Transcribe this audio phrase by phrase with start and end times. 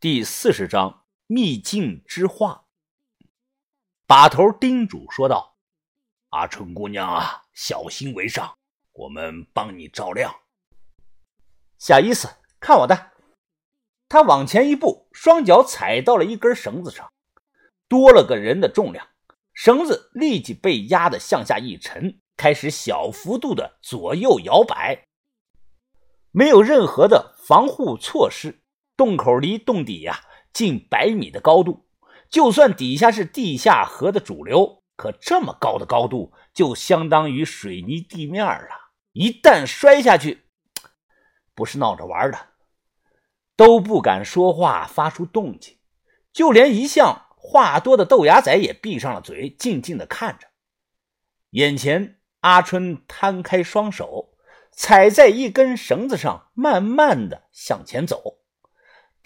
[0.00, 2.66] 第四十章秘境之话。
[4.06, 5.56] 把头叮嘱说道
[6.30, 8.56] ：“阿春姑娘啊，小心为上，
[8.92, 10.32] 我们帮你照亮。”
[11.78, 12.28] 小意思，
[12.60, 13.10] 看我的！
[14.08, 17.12] 他往前一步，双脚踩到了一根绳子上，
[17.88, 19.04] 多了个人的重量，
[19.52, 25.08] 绳子立即被压得向下一沉，开始小幅度的左右摇摆。
[26.30, 28.62] 没有任何的防护措施。
[28.98, 30.22] 洞口离洞底呀
[30.52, 31.86] 近百米的高度，
[32.28, 38.90] 就算底下是地下河的主流，可这么高的高度就相当于水泥地面了。
[39.12, 40.46] 一旦摔下去，
[41.54, 42.38] 不是闹着玩的，
[43.54, 45.78] 都不敢说话，发出动静。
[46.32, 50.48] 就连一向话多的豆芽仔也闭上了嘴，静静的看着。
[51.50, 54.34] 眼前，阿春摊开双手，
[54.72, 58.37] 踩在一根绳子上，慢慢的向前走。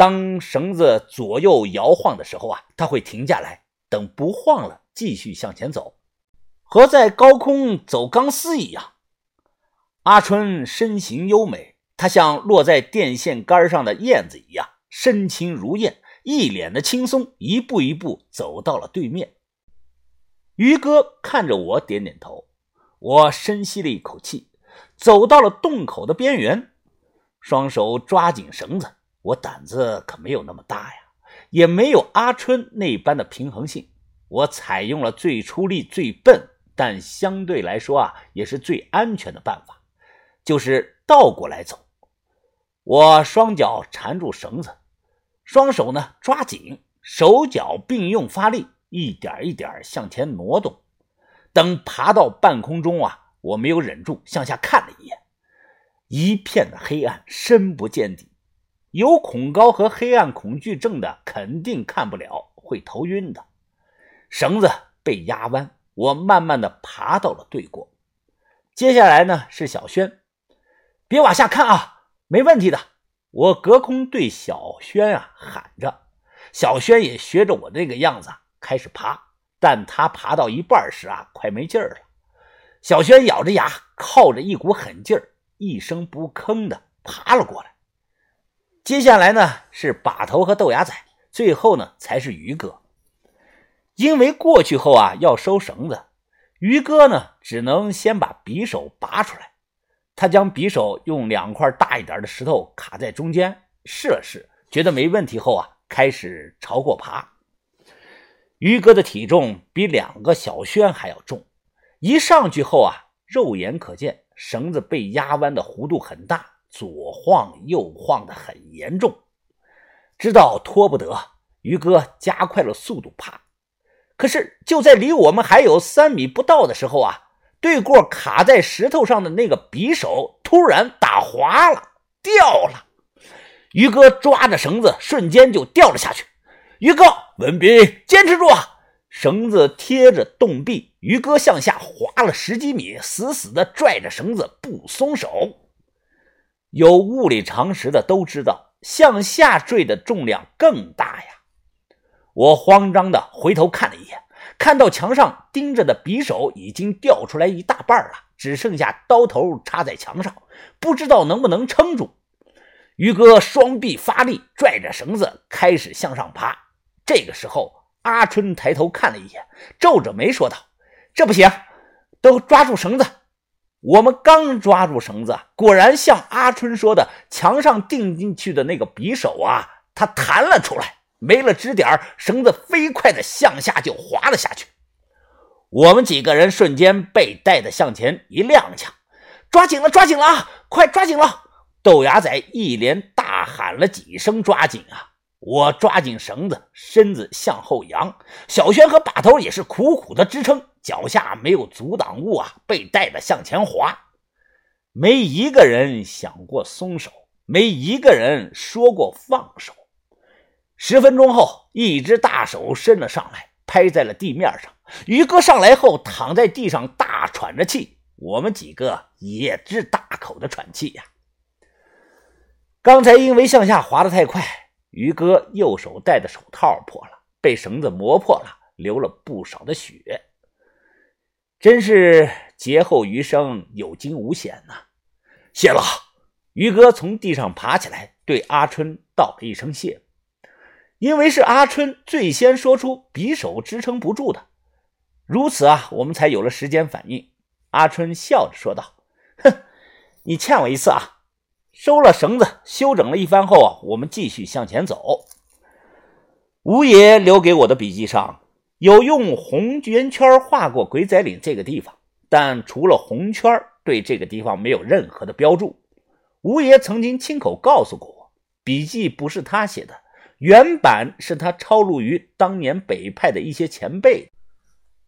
[0.03, 5.95] 当绳子左右摇晃的时候啊，他会停下来，等不晃了，继续向前走，
[6.65, 8.95] 和在高空走钢丝一样。
[10.03, 19.35] 阿春身形优美，他像落在电线杆上的燕子一样，身轻如燕，一脸的轻松，一步一步走到了对面。
[20.57, 22.49] 于哥看着我，点点头。
[22.99, 24.51] 我深吸了一口气，
[24.97, 26.73] 走到了洞口的边缘，
[27.41, 28.97] 双手抓紧绳子。
[29.23, 30.95] 我胆子可没有那么大呀，
[31.51, 33.89] 也没有阿春那般的平衡性。
[34.29, 39.81] 我采用了最出力、最笨，但相对来说啊，也是最安全的办法，
[40.45, 41.87] 就是倒过来走。
[42.83, 44.79] 我双脚缠住绳子，
[45.45, 50.81] 双手呢抓紧，手脚并用发力，一点一点向前挪动。
[51.53, 55.19] 等爬到半空中啊，我没有忍住向下看了一眼，
[56.09, 58.32] 一片的黑暗，深不见底。
[58.93, 63.45] 有恐高和黑暗恐惧症的肯定看不了，会头晕的。
[64.29, 64.71] 绳子
[65.03, 67.91] 被压弯，我慢慢的爬到了对过。
[68.75, 70.21] 接下来呢是小轩，
[71.09, 72.79] 别往下看啊，没问题的。
[73.31, 76.03] 我隔空对小轩啊喊着，
[76.53, 78.29] 小轩也学着我这个样子
[78.61, 79.29] 开始爬。
[79.59, 81.97] 但他爬到一半时啊，快没劲儿了。
[82.83, 87.73] 小轩咬着牙，靠着一股狠劲儿，一声不吭的爬了过来。
[88.85, 90.93] 接下来呢是把头和豆芽仔，
[91.31, 92.81] 最后呢才是于哥。
[93.95, 96.07] 因为过去后啊要收绳子，
[96.59, 99.53] 于哥呢只能先把匕首拔出来。
[100.17, 107.35] 他将匕首用两块大一点的石头卡在中间，试了试，觉得没问题后啊，开始朝过爬。
[108.59, 111.47] 于哥的体重比两个小轩还要重，
[112.01, 116.52] 一上去后啊，肉眼可见绳子被压弯的弧度很大。
[116.73, 119.15] 左晃右晃的很严重，
[120.19, 121.15] 知道拖不得，
[121.61, 123.43] 于哥加快了速度爬。
[124.17, 127.25] 可是就在离我们还有三米不到的时候啊，
[127.61, 131.83] 对过卡在石头上的那个匕首突然打滑了，
[132.23, 132.87] 掉了。
[133.73, 136.25] 于哥抓着绳子，瞬间就掉了下去。
[136.79, 137.05] 于哥，
[137.37, 138.79] 文斌，坚持住啊！
[139.11, 145.62] 绳子贴着洞壁，于哥向下滑了十几米，死死的拽着绳子不松手。
[146.73, 151.43] 有物理常识的都知道，向下坠的重量更大呀！
[152.33, 154.23] 我慌张的回头看了一眼，
[154.59, 160.35] 看到墙上钉着的匕首已经掉出来一大半了，只剩下刀头插在墙上，
[160.81, 162.17] 不知道能不能撑住。
[162.97, 166.57] 于哥双臂发力，拽着绳子开始向上爬。
[167.05, 169.45] 这个时候，阿春抬头看了一眼，
[169.79, 170.57] 皱着眉说道
[171.13, 171.51] ：“这不行，
[172.23, 173.05] 都抓住绳子。”
[173.83, 184.67] 我们刚抓住绳子，果然像阿春说的，墙上钉进去的那个匕首啊，它弹了出来，没了支点，绳子飞快的向下就滑了下去。
[185.69, 188.87] 我们几个人瞬间被带的向前一踉跄，
[189.51, 191.43] 抓紧了，抓紧了啊，快抓紧了！
[191.83, 195.11] 豆芽仔一连大喊了几声：“抓紧啊！”
[195.45, 198.15] 我抓紧绳子，身子向后扬，
[198.47, 203.97] 小轩和把头也是苦苦的支撑，脚下没有阻挡物啊，被带的向前滑，
[204.93, 207.11] 没一个人想过松手，
[207.45, 209.73] 没一个人说过放手。
[210.77, 214.73] 十分钟后，一只大手伸了上来，拍在了地面上。
[215.07, 221.05] 于哥上来后躺在地上大喘着气，我们几个也是大口的喘气呀。
[222.83, 224.43] 刚才因为向下滑的太快。
[224.91, 230.03] 于哥右手戴的手套破了，被绳子磨破了，流了不少的血。
[231.63, 234.75] 真是劫后余生，有惊无险呐！
[235.53, 235.81] 谢了。
[236.55, 240.03] 于哥从地上爬起来，对阿春道了一声谢。
[240.99, 244.49] 因为是阿春最先说出匕首支撑不住的，
[245.25, 247.31] 如此啊，我们才有了时间反应。
[247.71, 248.95] 阿春笑着说道
[249.39, 249.63] ：“哼，
[250.25, 251.21] 你欠我一次啊！”
[251.71, 255.27] 收了绳子，休整了一番后啊，我们继续向前走。
[256.65, 258.41] 吴爷留给我的笔记上
[258.83, 261.97] 有用红圆圈画过鬼仔岭这个地方，
[262.29, 265.81] 但除了红圈，对这个地方没有任何的标注。
[266.41, 268.33] 吴爷曾经亲口告诉过我，
[268.65, 269.95] 笔记不是他写的。
[270.39, 274.33] 原版是他抄录于当年北派的一些前辈。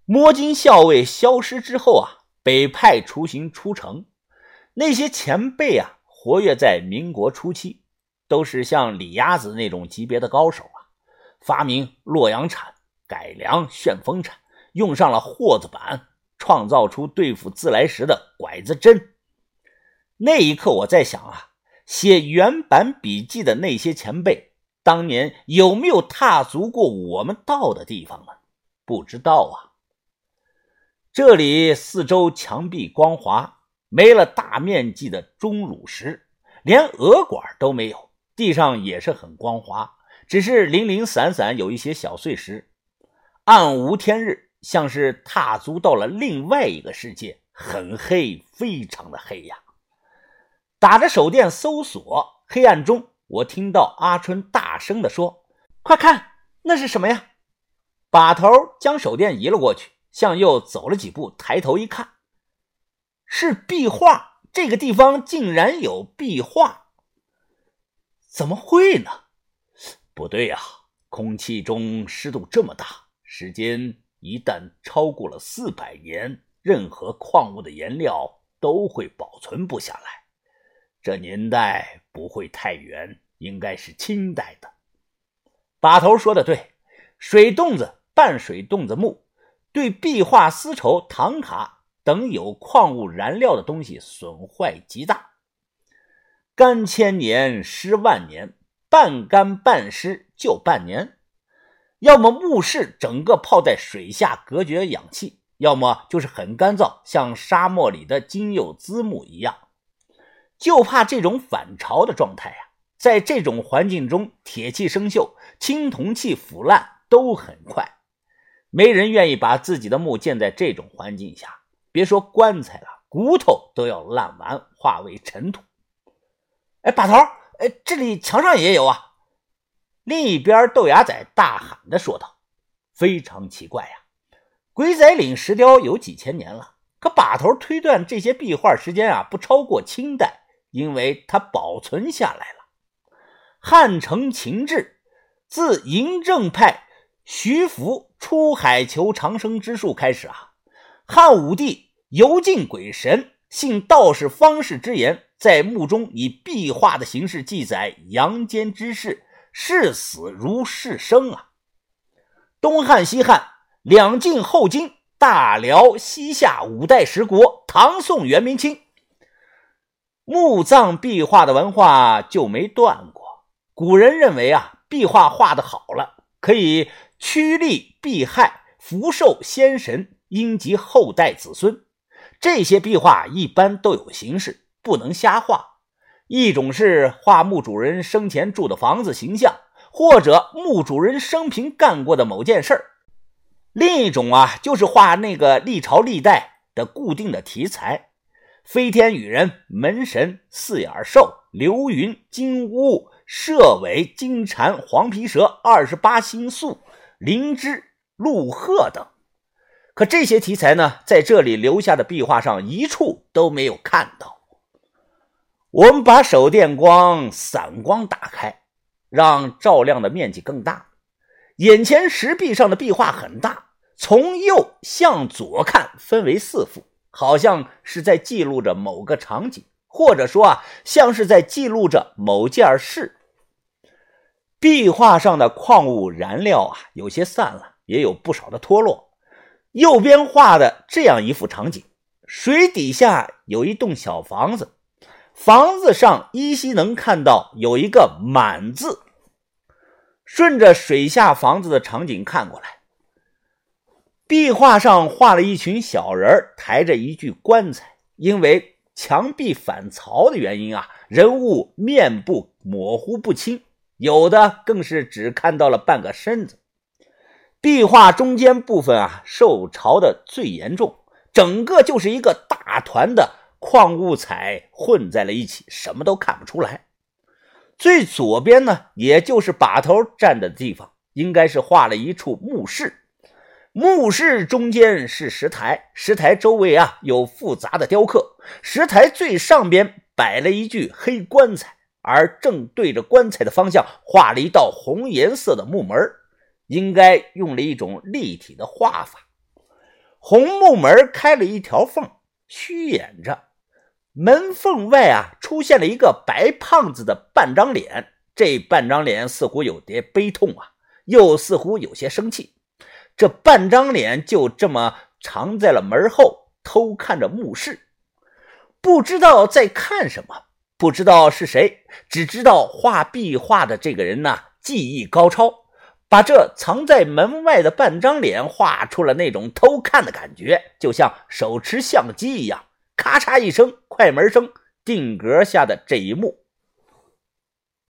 [0.05, 4.05] 摸金校尉消失之后啊，北派雏形出城，
[4.75, 7.82] 那些前辈啊，活跃在民国初期，
[8.29, 10.94] 都是像李鸭子那种级别的高手啊，
[11.41, 12.73] 发明洛阳铲，
[13.06, 14.37] 改良旋风铲，
[14.73, 16.09] 用上了霍子板，
[16.39, 19.15] 创造出对付自来石的拐子针。
[20.17, 21.51] 那一刻，我在想啊，
[21.87, 24.53] 写原版笔记的那些前辈。
[24.83, 28.33] 当年有没有踏足过我们到的地方呢？
[28.85, 29.73] 不知道啊。
[31.12, 36.27] 这里四周墙壁光滑，没了大面积的钟乳石，
[36.62, 38.11] 连鹅管都没有。
[38.37, 39.95] 地上也是很光滑，
[40.27, 42.69] 只是零零散散有一些小碎石，
[43.44, 49.58] 暗无天日，像是踏足到了另外一个世界，很黑，非常的黑呀。
[50.79, 53.11] 打着手电搜索，黑暗中。
[53.26, 55.44] 我听到阿春大声地说
[55.82, 56.32] ：“快看，
[56.62, 57.32] 那是什么呀？”
[58.08, 58.49] 把头
[58.81, 62.14] 将手电移了过去，向右走了几步，抬头一看，
[63.26, 64.41] 是壁画。
[64.52, 66.87] 这个地方竟然有壁画，
[68.26, 69.11] 怎么会呢？
[70.14, 70.58] 不对呀，
[71.08, 73.04] 空气中湿度这么大，
[73.36, 80.22] 时间一旦超过了四百年，任何矿物的颜料都会保存不下来。
[81.02, 84.70] 这年代不会太远，应该是清代的。
[85.81, 86.75] 把头说的对，
[87.19, 89.26] 水洞子、半水洞子木
[89.72, 95.31] 对壁画、丝绸、唐卡等有矿物燃料的东西损坏极大。
[96.54, 98.56] 干千年，湿万年，
[98.88, 101.19] 半干半湿就半年。
[102.05, 109.56] 要么墓室整个泡在水下，隔绝氧气；要么就是很干燥，像沙漠里的金柚子木一样。
[110.59, 117.95] 就怕这种反潮的状态啊，在这种环境中，铁器生锈，青铜器腐烂都很快。
[118.69, 121.61] 没人愿意把自己的墓建在这种环境下，
[121.91, 125.62] 别说棺材了，骨头都要烂完，化为尘土。
[126.83, 127.15] 哎，把头，
[127.61, 129.13] 哎，这里墙上也有啊！
[130.05, 132.39] 另一边，豆芽仔大喊的说道
[132.95, 133.91] ：“非常奇怪呀，
[134.73, 140.43] 鬼仔岭石雕有几千年了，可把头推断这些壁画时间啊，不超过清代。”
[140.75, 142.67] 因为它保存下来了。
[143.61, 144.99] 汉承秦制，
[145.47, 146.89] 自嬴政派
[147.25, 150.55] 徐福出海求长生之术开始啊，
[151.06, 159.24] 汉武帝游禁鬼神，信道士方士之言，在墓中以壁画的形式记载阳间之事，
[159.56, 161.51] 视死如视生啊。
[162.61, 163.51] 东汉、西汉、
[163.83, 168.81] 两晋、后金、大辽、西夏五代十国，唐宋元明清。
[170.25, 173.45] 墓葬壁画的文化就没断过。
[173.75, 181.84] 古人认为啊，壁画画的好了，可以趋利避害、福寿先神，荫及后代子孙。
[182.41, 185.73] 这些壁画一般都有形式，不能瞎画。
[186.26, 189.56] 一种是画墓主人生前住的房子形象，
[189.93, 192.81] 或者墓主人生平干过的某件事儿；
[193.72, 198.08] 另一种啊，就是画那个历朝历代的固定的题材。
[198.64, 206.78] 飞天羽人、门神、四眼兽、流云、金乌、蛇尾、金蝉、黄皮蛇、二十八星宿、
[207.19, 207.84] 灵芝、
[208.16, 209.06] 鹿鹤等。
[209.93, 214.33] 可这些题材呢，在这里留下的壁画上一处都没有看到。
[215.74, 218.60] 我们把手电光散光打开，
[219.08, 220.86] 让照亮的面积更大。
[221.56, 226.84] 眼前石壁上的壁画很大，从右向左看，分为四幅。
[227.10, 233.16] 好像是在记录着某个场景，或者说啊，像是在记录着某件事。
[234.60, 239.10] 壁画上的矿物燃料啊，有些散了，也有不少的脱落。
[239.72, 241.82] 右边画的这样一幅场景：
[242.28, 244.74] 水底下有一栋小房子，
[245.34, 249.00] 房子上依稀能看到有一个“满”字。
[250.24, 252.79] 顺着水下房子的场景看过来。
[254.26, 263.60] 壁画上画了一群小人抬着一具棺材，因为墙壁反潮的原因啊，人物面部模糊不清，
[263.98, 266.60] 有的更是只看到了半个身子。
[267.60, 271.00] 壁画中间部分啊，受潮的最严重，
[271.32, 273.34] 整个就是一个大团的
[273.67, 276.85] 矿物彩混在了一起，什么都看不出来。
[277.79, 283.06] 最左边呢，也就是把头站的地方，应该是画了一处墓室。
[283.73, 288.37] 墓室中间是石台，石台周围啊有复杂的雕刻。
[288.61, 295.99] 石台最上边摆了一具黑棺材，而正对着棺材的方向画了一道红颜色的木门，
[296.67, 299.27] 应该用了一种立体的画法。
[300.19, 302.11] 红木门开了一条缝，
[302.47, 303.44] 虚掩着。
[304.17, 310.71] 门缝外啊，出现了一个白胖子的半张脸，这半张脸似乎有点悲痛啊，
[311.06, 312.55] 又似乎有些生气。
[313.17, 317.89] 这半张脸就这么藏在了门后，偷看着墓室，
[318.81, 320.44] 不知道在看什么，
[320.79, 325.53] 不知道是谁，只知道画壁画的这个人呐，技艺高超，
[326.09, 332.65] 把这藏在门外的半张脸画出了那种偷看的感觉，就像手持相机一样。
[332.96, 334.53] 咔嚓一声，快门声，
[334.84, 336.44] 定格下的这一幕。